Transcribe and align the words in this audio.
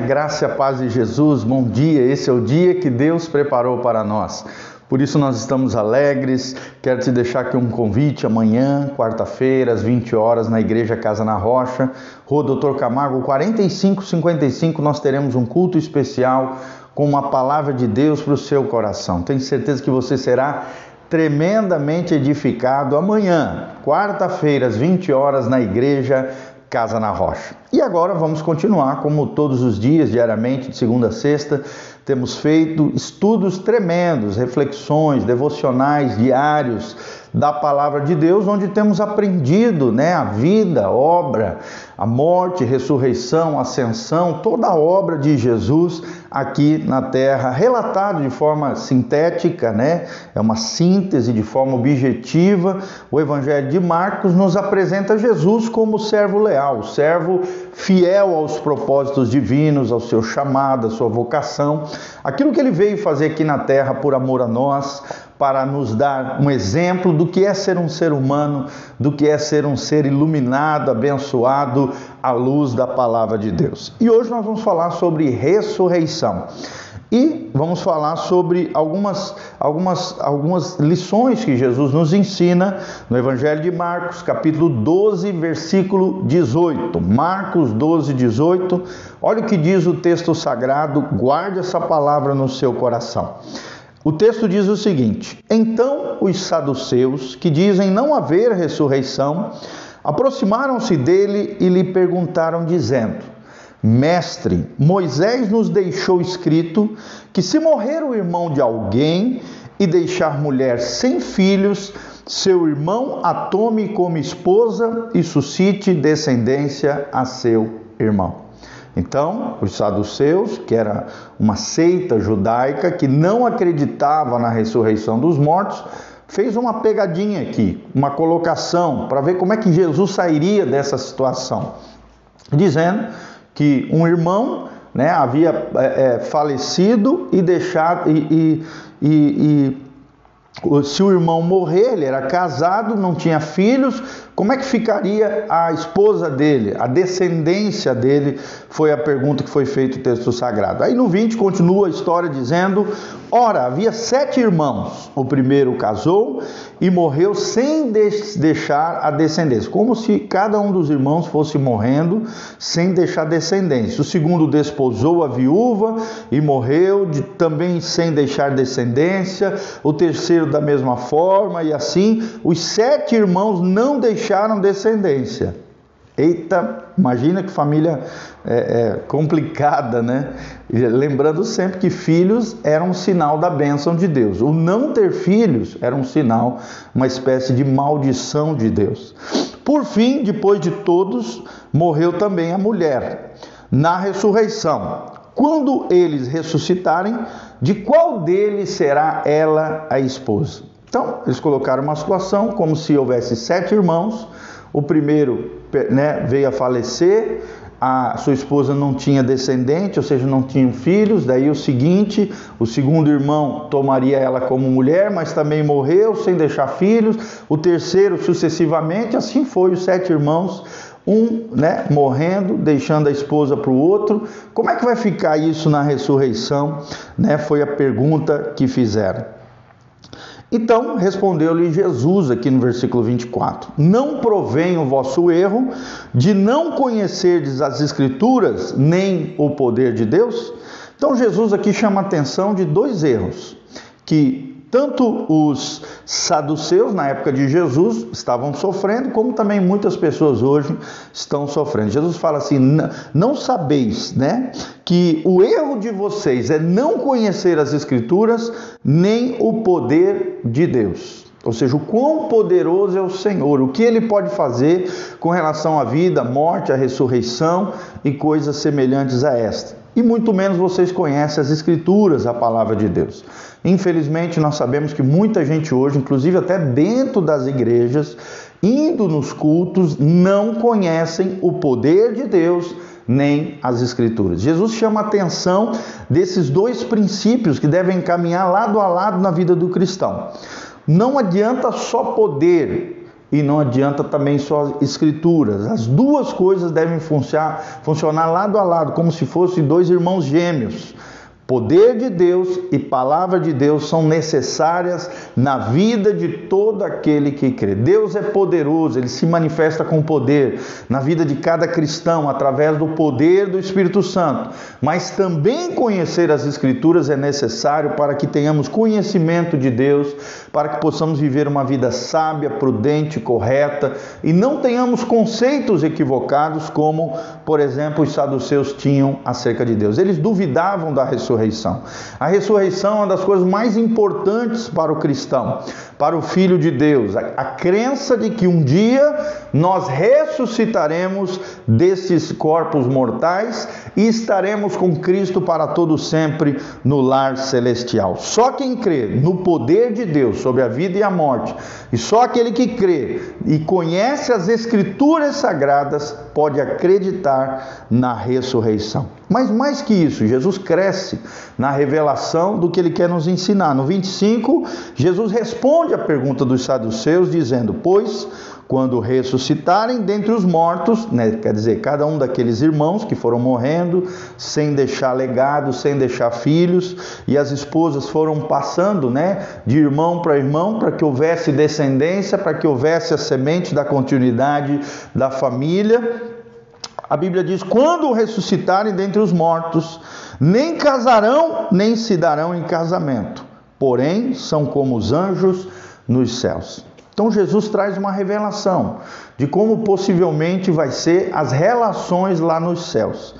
A 0.00 0.02
graça 0.02 0.46
e 0.46 0.50
a 0.50 0.54
paz 0.54 0.78
de 0.78 0.88
Jesus, 0.88 1.44
bom 1.44 1.62
dia. 1.62 2.00
Esse 2.00 2.30
é 2.30 2.32
o 2.32 2.40
dia 2.40 2.74
que 2.74 2.88
Deus 2.88 3.28
preparou 3.28 3.80
para 3.80 4.02
nós. 4.02 4.46
Por 4.88 4.98
isso 4.98 5.18
nós 5.18 5.36
estamos 5.36 5.76
alegres. 5.76 6.56
Quero 6.80 7.00
te 7.00 7.10
deixar 7.10 7.40
aqui 7.40 7.54
um 7.54 7.68
convite 7.68 8.24
amanhã, 8.24 8.90
quarta-feira, 8.96 9.74
às 9.74 9.82
20 9.82 10.16
horas, 10.16 10.48
na 10.48 10.58
Igreja 10.58 10.96
Casa 10.96 11.22
na 11.22 11.34
Rocha, 11.34 11.90
Rua 12.24 12.42
Doutor 12.42 12.78
Camargo, 12.78 13.20
4555, 13.20 14.80
nós 14.80 15.00
teremos 15.00 15.34
um 15.34 15.44
culto 15.44 15.76
especial 15.76 16.56
com 16.94 17.04
uma 17.04 17.28
palavra 17.28 17.74
de 17.74 17.86
Deus 17.86 18.22
para 18.22 18.32
o 18.32 18.38
seu 18.38 18.64
coração. 18.64 19.20
Tenho 19.20 19.38
certeza 19.38 19.82
que 19.82 19.90
você 19.90 20.16
será 20.16 20.64
tremendamente 21.10 22.14
edificado 22.14 22.96
amanhã, 22.96 23.70
quarta-feira, 23.84 24.68
às 24.68 24.76
20 24.76 25.12
horas, 25.12 25.46
na 25.46 25.60
Igreja 25.60 26.30
Casa 26.70 27.00
na 27.00 27.10
Rocha. 27.10 27.56
E 27.72 27.82
agora 27.82 28.14
vamos 28.14 28.40
continuar, 28.40 29.02
como 29.02 29.26
todos 29.26 29.60
os 29.60 29.76
dias, 29.76 30.08
diariamente, 30.08 30.68
de 30.68 30.76
segunda 30.76 31.08
a 31.08 31.12
sexta, 31.12 31.64
temos 32.10 32.38
feito 32.38 32.90
estudos 32.92 33.58
tremendos, 33.58 34.36
reflexões, 34.36 35.22
devocionais 35.22 36.18
diários 36.18 36.96
da 37.32 37.52
palavra 37.52 38.00
de 38.00 38.16
Deus, 38.16 38.48
onde 38.48 38.66
temos 38.66 39.00
aprendido 39.00 39.92
né, 39.92 40.12
a 40.12 40.24
vida, 40.24 40.86
a 40.86 40.90
obra, 40.90 41.58
a 41.96 42.04
morte, 42.04 42.64
ressurreição, 42.64 43.60
ascensão, 43.60 44.40
toda 44.42 44.66
a 44.66 44.74
obra 44.74 45.18
de 45.18 45.38
Jesus 45.38 46.02
aqui 46.28 46.82
na 46.84 47.02
terra, 47.02 47.50
relatado 47.50 48.22
de 48.22 48.30
forma 48.30 48.74
sintética, 48.74 49.70
né? 49.70 50.06
É 50.34 50.40
uma 50.40 50.56
síntese 50.56 51.32
de 51.32 51.42
forma 51.44 51.74
objetiva. 51.74 52.78
O 53.10 53.20
Evangelho 53.20 53.68
de 53.68 53.78
Marcos 53.78 54.34
nos 54.34 54.56
apresenta 54.56 55.16
Jesus 55.16 55.68
como 55.68 55.98
servo 55.98 56.40
leal, 56.40 56.82
servo 56.82 57.42
fiel 57.72 58.34
aos 58.34 58.58
propósitos 58.58 59.30
divinos, 59.30 59.92
ao 59.92 60.00
seu 60.00 60.22
chamado, 60.22 60.88
à 60.88 60.90
sua 60.90 61.08
vocação, 61.08 61.84
aquilo 62.22 62.52
que 62.52 62.60
ele 62.60 62.70
veio 62.70 62.98
fazer 62.98 63.26
aqui 63.26 63.44
na 63.44 63.58
terra 63.58 63.94
por 63.94 64.14
amor 64.14 64.42
a 64.42 64.48
nós, 64.48 65.02
para 65.38 65.64
nos 65.64 65.94
dar 65.94 66.38
um 66.42 66.50
exemplo 66.50 67.14
do 67.14 67.26
que 67.26 67.44
é 67.46 67.54
ser 67.54 67.78
um 67.78 67.88
ser 67.88 68.12
humano, 68.12 68.66
do 68.98 69.10
que 69.10 69.26
é 69.26 69.38
ser 69.38 69.64
um 69.64 69.76
ser 69.76 70.04
iluminado, 70.04 70.90
abençoado 70.90 71.92
à 72.22 72.30
luz 72.30 72.74
da 72.74 72.86
palavra 72.86 73.38
de 73.38 73.50
Deus. 73.50 73.92
E 73.98 74.10
hoje 74.10 74.28
nós 74.28 74.44
vamos 74.44 74.60
falar 74.60 74.90
sobre 74.90 75.30
ressurreição. 75.30 76.44
E 77.12 77.50
vamos 77.52 77.82
falar 77.82 78.14
sobre 78.14 78.70
algumas, 78.72 79.34
algumas, 79.58 80.14
algumas 80.20 80.78
lições 80.78 81.44
que 81.44 81.56
Jesus 81.56 81.92
nos 81.92 82.12
ensina 82.12 82.78
no 83.08 83.18
Evangelho 83.18 83.60
de 83.62 83.72
Marcos, 83.72 84.22
capítulo 84.22 84.68
12, 84.68 85.32
versículo 85.32 86.22
18. 86.26 87.00
Marcos 87.00 87.72
12, 87.72 88.14
18. 88.14 88.82
Olha 89.20 89.40
o 89.40 89.46
que 89.46 89.56
diz 89.56 89.88
o 89.88 89.94
texto 89.94 90.36
sagrado, 90.36 91.00
guarde 91.16 91.58
essa 91.58 91.80
palavra 91.80 92.32
no 92.32 92.48
seu 92.48 92.72
coração. 92.74 93.38
O 94.04 94.12
texto 94.12 94.48
diz 94.48 94.68
o 94.68 94.76
seguinte: 94.76 95.44
Então 95.50 96.18
os 96.20 96.40
saduceus, 96.40 97.34
que 97.34 97.50
dizem 97.50 97.90
não 97.90 98.14
haver 98.14 98.52
ressurreição, 98.52 99.50
aproximaram-se 100.04 100.96
dele 100.96 101.56
e 101.58 101.68
lhe 101.68 101.82
perguntaram, 101.82 102.64
dizendo: 102.64 103.39
Mestre, 103.82 104.68
Moisés 104.78 105.50
nos 105.50 105.70
deixou 105.70 106.20
escrito 106.20 106.96
que 107.32 107.40
se 107.40 107.58
morrer 107.58 108.02
o 108.02 108.14
irmão 108.14 108.52
de 108.52 108.60
alguém 108.60 109.40
e 109.78 109.86
deixar 109.86 110.38
mulher 110.38 110.78
sem 110.80 111.20
filhos, 111.20 111.92
seu 112.26 112.68
irmão 112.68 113.20
a 113.22 113.32
tome 113.32 113.88
como 113.88 114.18
esposa 114.18 115.08
e 115.14 115.22
suscite 115.22 115.94
descendência 115.94 117.08
a 117.10 117.24
seu 117.24 117.80
irmão. 117.98 118.50
Então, 118.94 119.56
os 119.62 119.74
saduceus, 119.76 120.58
que 120.58 120.74
era 120.74 121.06
uma 121.38 121.56
seita 121.56 122.20
judaica 122.20 122.90
que 122.90 123.08
não 123.08 123.46
acreditava 123.46 124.38
na 124.38 124.50
ressurreição 124.50 125.18
dos 125.18 125.38
mortos, 125.38 125.82
fez 126.28 126.56
uma 126.56 126.80
pegadinha 126.80 127.40
aqui, 127.42 127.82
uma 127.94 128.10
colocação 128.10 129.08
para 129.08 129.22
ver 129.22 129.38
como 129.38 129.52
é 129.52 129.56
que 129.56 129.72
Jesus 129.72 130.10
sairia 130.10 130.66
dessa 130.66 130.98
situação, 130.98 131.74
dizendo 132.52 133.08
que 133.60 133.86
um 133.92 134.08
irmão 134.08 134.68
né, 134.94 135.10
havia 135.10 135.68
é, 135.76 136.14
é, 136.14 136.18
falecido 136.20 137.28
e 137.30 137.42
deixado 137.42 138.10
e, 138.10 138.16
e, 138.30 138.66
e, 139.02 139.76
e 140.64 140.82
se 140.82 141.02
o 141.02 141.12
irmão 141.12 141.42
morrer, 141.42 141.92
ele 141.92 142.06
era 142.06 142.22
casado, 142.22 142.96
não 142.96 143.14
tinha 143.14 143.38
filhos, 143.38 144.02
como 144.34 144.52
é 144.52 144.56
que 144.56 144.64
ficaria 144.64 145.44
a 145.48 145.72
esposa 145.72 146.30
dele, 146.30 146.74
a 146.78 146.86
descendência 146.86 147.94
dele? 147.94 148.38
Foi 148.70 148.90
a 148.90 148.96
pergunta 148.96 149.44
que 149.44 149.50
foi 149.50 149.66
feita 149.66 149.98
no 149.98 150.02
texto 150.02 150.32
sagrado. 150.32 150.82
Aí 150.82 150.94
no 150.94 151.08
20 151.08 151.36
continua 151.36 151.88
a 151.88 151.90
história 151.90 152.28
dizendo: 152.28 152.86
Ora, 153.30 153.66
havia 153.66 153.92
sete 153.92 154.40
irmãos. 154.40 155.10
O 155.14 155.24
primeiro 155.24 155.76
casou 155.76 156.42
e 156.80 156.88
morreu 156.90 157.34
sem 157.34 157.92
deixar 157.92 159.00
a 159.02 159.10
descendência, 159.10 159.70
como 159.70 159.94
se 159.94 160.20
cada 160.20 160.58
um 160.58 160.72
dos 160.72 160.88
irmãos 160.88 161.26
fosse 161.26 161.58
morrendo 161.58 162.22
sem 162.58 162.94
deixar 162.94 163.24
descendência. 163.24 164.00
O 164.00 164.04
segundo 164.04 164.46
desposou 164.46 165.22
a 165.22 165.28
viúva 165.28 165.96
e 166.30 166.40
morreu 166.40 167.06
de, 167.06 167.20
também 167.20 167.80
sem 167.80 168.12
deixar 168.12 168.52
descendência. 168.52 169.54
O 169.82 169.92
terceiro 169.92 170.46
da 170.46 170.60
mesma 170.60 170.96
forma, 170.96 171.62
e 171.62 171.72
assim 171.72 172.22
os 172.42 172.60
sete 172.60 173.14
irmãos 173.14 173.60
não 173.60 174.00
deixaram 174.00 174.29
deixaram 174.30 174.60
descendência. 174.60 175.56
Eita, 176.16 176.84
imagina 176.96 177.42
que 177.42 177.50
família 177.50 178.00
é, 178.44 178.54
é, 178.54 178.96
complicada, 179.08 180.02
né? 180.02 180.28
Lembrando 180.70 181.44
sempre 181.44 181.78
que 181.78 181.90
filhos 181.90 182.56
eram 182.62 182.90
um 182.90 182.94
sinal 182.94 183.38
da 183.38 183.50
bênção 183.50 183.96
de 183.96 184.06
Deus. 184.06 184.40
O 184.40 184.52
não 184.52 184.92
ter 184.92 185.12
filhos 185.12 185.76
era 185.80 185.96
um 185.96 186.04
sinal, 186.04 186.60
uma 186.94 187.06
espécie 187.06 187.54
de 187.54 187.64
maldição 187.64 188.54
de 188.54 188.70
Deus. 188.70 189.14
Por 189.64 189.84
fim, 189.84 190.22
depois 190.22 190.60
de 190.60 190.70
todos, 190.70 191.42
morreu 191.72 192.12
também 192.12 192.52
a 192.52 192.58
mulher. 192.58 193.34
Na 193.70 193.96
ressurreição, 193.96 195.06
quando 195.34 195.86
eles 195.90 196.28
ressuscitarem, 196.28 197.18
de 197.62 197.74
qual 197.74 198.20
deles 198.20 198.70
será 198.70 199.22
ela 199.24 199.86
a 199.88 199.98
esposa? 199.98 200.70
Então, 200.90 201.20
eles 201.24 201.38
colocaram 201.38 201.84
uma 201.84 201.94
situação 201.94 202.48
como 202.48 202.74
se 202.74 202.98
houvesse 202.98 203.36
sete 203.36 203.72
irmãos. 203.72 204.26
O 204.72 204.82
primeiro 204.82 205.52
né, 205.88 206.24
veio 206.28 206.48
a 206.48 206.52
falecer, 206.52 207.44
a 207.80 208.16
sua 208.18 208.34
esposa 208.34 208.74
não 208.74 208.92
tinha 208.92 209.22
descendente, 209.22 210.00
ou 210.00 210.02
seja, 210.02 210.26
não 210.26 210.42
tinha 210.42 210.72
filhos. 210.72 211.24
Daí 211.24 211.48
o 211.48 211.54
seguinte, 211.54 212.32
o 212.58 212.66
segundo 212.66 213.08
irmão 213.08 213.68
tomaria 213.70 214.18
ela 214.18 214.40
como 214.40 214.68
mulher, 214.68 215.12
mas 215.12 215.32
também 215.32 215.62
morreu 215.62 216.16
sem 216.16 216.34
deixar 216.34 216.66
filhos. 216.66 217.16
O 217.48 217.56
terceiro 217.56 218.20
sucessivamente, 218.20 219.16
assim 219.16 219.44
foi 219.44 219.70
os 219.70 219.84
sete 219.84 220.10
irmãos, 220.10 220.64
um 221.06 221.50
né, 221.54 221.86
morrendo, 221.88 222.56
deixando 222.56 223.08
a 223.08 223.12
esposa 223.12 223.56
para 223.56 223.70
o 223.70 223.78
outro. 223.78 224.24
Como 224.52 224.68
é 224.68 224.74
que 224.74 224.84
vai 224.84 224.96
ficar 224.96 225.36
isso 225.36 225.70
na 225.70 225.82
ressurreição? 225.82 226.80
Né, 227.16 227.38
foi 227.38 227.62
a 227.62 227.66
pergunta 227.66 228.54
que 228.56 228.66
fizeram. 228.66 229.39
Então 230.52 230.96
respondeu-lhe 230.96 231.72
Jesus 231.72 232.30
aqui 232.30 232.50
no 232.50 232.60
versículo 232.60 233.04
24: 233.04 233.72
Não 233.78 234.18
provém 234.18 234.76
o 234.76 234.84
vosso 234.84 235.30
erro 235.30 235.68
de 236.12 236.34
não 236.34 236.72
conhecerdes 236.72 237.60
as 237.60 237.80
Escrituras 237.80 238.74
nem 238.76 239.34
o 239.38 239.50
poder 239.50 239.94
de 239.94 240.04
Deus? 240.04 240.52
Então 240.96 241.14
Jesus 241.16 241.52
aqui 241.52 241.72
chama 241.72 242.00
a 242.00 242.04
atenção 242.04 242.54
de 242.54 242.64
dois 242.64 243.04
erros 243.04 243.56
que 244.04 244.49
tanto 244.70 245.26
os 245.28 245.82
saduceus 246.06 246.94
na 246.94 247.08
época 247.08 247.32
de 247.32 247.48
Jesus 247.48 248.06
estavam 248.12 248.54
sofrendo, 248.54 249.10
como 249.10 249.32
também 249.32 249.60
muitas 249.60 249.96
pessoas 249.96 250.42
hoje 250.42 250.76
estão 251.12 251.48
sofrendo. 251.48 251.90
Jesus 251.90 252.16
fala 252.16 252.38
assim: 252.38 252.78
não 253.12 253.34
sabeis, 253.34 254.14
né, 254.14 254.52
que 254.84 255.22
o 255.24 255.42
erro 255.42 255.78
de 255.78 255.90
vocês 255.90 256.50
é 256.50 256.58
não 256.58 256.98
conhecer 256.98 257.58
as 257.58 257.72
Escrituras 257.72 258.52
nem 258.84 259.36
o 259.40 259.62
poder 259.62 260.40
de 260.44 260.66
Deus. 260.66 261.26
Ou 261.42 261.54
seja, 261.54 261.74
o 261.74 261.80
quão 261.80 262.28
poderoso 262.28 262.98
é 262.98 263.00
o 263.00 263.08
Senhor, 263.08 263.62
o 263.62 263.68
que 263.68 263.82
ele 263.82 264.02
pode 264.02 264.34
fazer 264.34 264.90
com 265.18 265.30
relação 265.30 265.80
à 265.80 265.84
vida, 265.84 266.20
à 266.20 266.24
morte, 266.24 266.70
à 266.70 266.76
ressurreição 266.76 267.72
e 268.04 268.12
coisas 268.12 268.56
semelhantes 268.56 269.24
a 269.24 269.38
esta. 269.38 269.79
E 270.00 270.02
muito 270.02 270.32
menos 270.32 270.56
vocês 270.56 270.90
conhecem 270.90 271.42
as 271.42 271.50
Escrituras, 271.50 272.26
a 272.26 272.32
palavra 272.32 272.74
de 272.74 272.88
Deus. 272.88 273.22
Infelizmente, 273.62 274.40
nós 274.40 274.54
sabemos 274.54 274.94
que 274.94 275.02
muita 275.02 275.44
gente 275.44 275.74
hoje, 275.74 275.98
inclusive 275.98 276.38
até 276.38 276.58
dentro 276.58 277.20
das 277.20 277.46
igrejas, 277.46 278.16
indo 278.62 279.06
nos 279.06 279.30
cultos, 279.30 279.98
não 279.98 280.54
conhecem 280.54 281.38
o 281.42 281.52
poder 281.52 282.14
de 282.14 282.22
Deus 282.22 282.74
nem 283.06 283.58
as 283.62 283.82
Escrituras. 283.82 284.40
Jesus 284.40 284.72
chama 284.72 285.00
a 285.00 285.04
atenção 285.04 285.72
desses 286.08 286.48
dois 286.48 286.82
princípios 286.82 287.58
que 287.58 287.66
devem 287.66 288.00
caminhar 288.00 288.50
lado 288.50 288.80
a 288.80 288.88
lado 288.88 289.20
na 289.20 289.30
vida 289.30 289.54
do 289.54 289.68
cristão. 289.68 290.28
Não 290.88 291.18
adianta 291.18 291.72
só 291.72 292.04
poder 292.04 292.99
e 293.32 293.42
não 293.42 293.60
adianta 293.60 294.02
também 294.02 294.38
só 294.38 294.78
escrituras. 294.80 295.66
As 295.66 295.86
duas 295.86 296.32
coisas 296.32 296.72
devem 296.72 296.98
funcionar, 296.98 297.80
funcionar 297.82 298.26
lado 298.26 298.58
a 298.58 298.62
lado, 298.62 298.92
como 298.92 299.12
se 299.12 299.24
fossem 299.24 299.64
dois 299.64 299.88
irmãos 299.88 300.24
gêmeos. 300.24 300.94
Poder 301.50 301.96
de 301.98 302.08
Deus 302.08 302.60
e 302.70 302.78
palavra 302.78 303.40
de 303.40 303.52
Deus 303.52 303.88
são 303.88 304.04
necessárias 304.04 305.10
na 305.36 305.58
vida 305.58 306.14
de 306.14 306.28
todo 306.46 306.84
aquele 306.84 307.32
que 307.32 307.50
crê. 307.50 307.74
Deus 307.74 308.14
é 308.14 308.22
poderoso, 308.22 309.00
ele 309.00 309.08
se 309.08 309.26
manifesta 309.26 309.82
com 309.82 310.00
poder 310.00 310.60
na 310.88 311.00
vida 311.00 311.24
de 311.24 311.34
cada 311.34 311.66
cristão 311.66 312.30
através 312.30 312.78
do 312.78 312.86
poder 312.90 313.48
do 313.48 313.58
Espírito 313.58 314.00
Santo. 314.00 314.50
Mas 314.80 315.10
também 315.10 315.74
conhecer 315.74 316.30
as 316.30 316.46
Escrituras 316.46 317.10
é 317.10 317.16
necessário 317.16 317.96
para 317.96 318.14
que 318.14 318.28
tenhamos 318.28 318.68
conhecimento 318.68 319.58
de 319.58 319.70
Deus, 319.70 320.14
para 320.52 320.68
que 320.68 320.80
possamos 320.80 321.18
viver 321.18 321.48
uma 321.48 321.64
vida 321.64 321.90
sábia, 321.90 322.50
prudente, 322.50 323.18
correta 323.18 323.94
e 324.22 324.32
não 324.32 324.58
tenhamos 324.58 325.02
conceitos 325.02 325.82
equivocados, 325.82 326.70
como, 326.70 327.18
por 327.50 327.58
exemplo, 327.58 328.04
os 328.04 328.12
saduceus 328.12 328.72
tinham 328.74 329.18
acerca 329.24 329.66
de 329.66 329.74
Deus. 329.74 329.98
Eles 329.98 330.18
duvidavam 330.18 330.94
da 330.94 331.02
ressurreição. 331.02 331.82
A 332.20 332.28
ressurreição 332.28 332.92
é 332.92 332.96
uma 332.98 333.06
das 333.08 333.24
coisas 333.24 333.44
mais 333.44 333.76
importantes 333.76 334.68
para 334.68 334.92
o 334.92 335.00
cristão, 335.00 335.58
para 335.98 336.16
o 336.16 336.22
filho 336.22 336.56
de 336.56 336.70
Deus. 336.70 337.16
A, 337.16 337.32
a 337.36 337.44
crença 337.46 338.16
de 338.16 338.30
que 338.30 338.46
um 338.46 338.62
dia 338.62 339.02
nós 339.52 339.88
ressuscitaremos 339.88 341.40
desses 341.66 342.30
corpos 342.30 342.86
mortais 342.86 343.66
e 343.96 344.06
estaremos 344.06 344.76
com 344.76 344.96
Cristo 344.96 345.40
para 345.40 345.68
todo 345.68 345.98
sempre 345.98 346.58
no 346.84 347.00
lar 347.00 347.36
celestial. 347.36 348.16
Só 348.16 348.52
quem 348.52 348.76
crê 348.76 349.06
no 349.06 349.38
poder 349.38 349.92
de 349.92 350.04
Deus 350.04 350.38
sobre 350.38 350.62
a 350.62 350.68
vida 350.68 350.98
e 350.98 351.02
a 351.02 351.10
morte, 351.10 351.54
e 351.92 351.98
só 351.98 352.22
aquele 352.22 352.52
que 352.52 352.68
crê 352.68 353.20
e 353.46 353.58
conhece 353.58 354.32
as 354.32 354.48
escrituras 354.48 355.36
sagradas 355.36 356.14
pode 356.34 356.60
acreditar 356.60 357.86
na 357.90 358.14
ressurreição. 358.14 359.08
Mas 359.28 359.50
mais 359.50 359.80
que 359.80 359.94
isso, 359.94 360.26
Jesus 360.26 360.58
cresce 360.58 361.18
na 361.56 361.70
revelação 361.70 362.58
do 362.58 362.68
que 362.68 362.80
ele 362.80 362.90
quer 362.90 363.08
nos 363.08 363.28
ensinar. 363.28 363.74
No 363.74 363.84
25, 363.84 364.64
Jesus 364.94 365.30
responde 365.30 365.94
à 365.94 365.98
pergunta 365.98 366.44
dos 366.44 366.64
saduceus, 366.64 367.30
dizendo: 367.30 367.74
Pois 367.74 368.26
quando 368.70 369.00
ressuscitarem 369.00 370.02
dentre 370.02 370.30
os 370.30 370.44
mortos, 370.44 371.10
né, 371.10 371.32
quer 371.42 371.52
dizer, 371.52 371.80
cada 371.80 372.06
um 372.06 372.16
daqueles 372.16 372.62
irmãos 372.62 373.04
que 373.04 373.16
foram 373.16 373.40
morrendo, 373.40 374.06
sem 374.38 374.76
deixar 374.76 375.12
legado, 375.12 375.72
sem 375.72 375.98
deixar 375.98 376.30
filhos, 376.30 377.20
e 377.26 377.36
as 377.36 377.50
esposas 377.50 378.08
foram 378.08 378.42
passando 378.42 379.10
né, 379.10 379.44
de 379.66 379.76
irmão 379.76 380.22
para 380.22 380.38
irmão, 380.38 380.78
para 380.78 380.92
que 380.92 381.04
houvesse 381.04 381.50
descendência, 381.50 382.38
para 382.38 382.54
que 382.54 382.64
houvesse 382.64 383.12
a 383.12 383.18
semente 383.18 383.74
da 383.74 383.84
continuidade 383.84 384.80
da 385.12 385.32
família. 385.32 386.22
A 387.08 387.16
Bíblia 387.16 387.42
diz: 387.42 387.64
quando 387.64 388.12
ressuscitarem 388.12 388.94
dentre 388.94 389.20
os 389.20 389.32
mortos, 389.32 390.00
nem 390.38 390.76
casarão, 390.76 391.66
nem 391.72 391.96
se 391.96 392.16
darão 392.16 392.54
em 392.54 392.62
casamento, 392.62 393.44
porém 393.80 394.32
são 394.32 394.64
como 394.64 394.94
os 394.94 395.12
anjos 395.12 395.66
nos 396.06 396.38
céus. 396.38 396.88
Então 397.12 397.30
Jesus 397.30 397.68
traz 397.68 397.98
uma 397.98 398.12
revelação 398.12 398.98
de 399.36 399.46
como 399.46 399.78
possivelmente 399.78 400.70
vai 400.70 400.90
ser 400.90 401.30
as 401.32 401.52
relações 401.52 402.40
lá 402.40 402.58
nos 402.58 402.90
céus. 402.90 403.34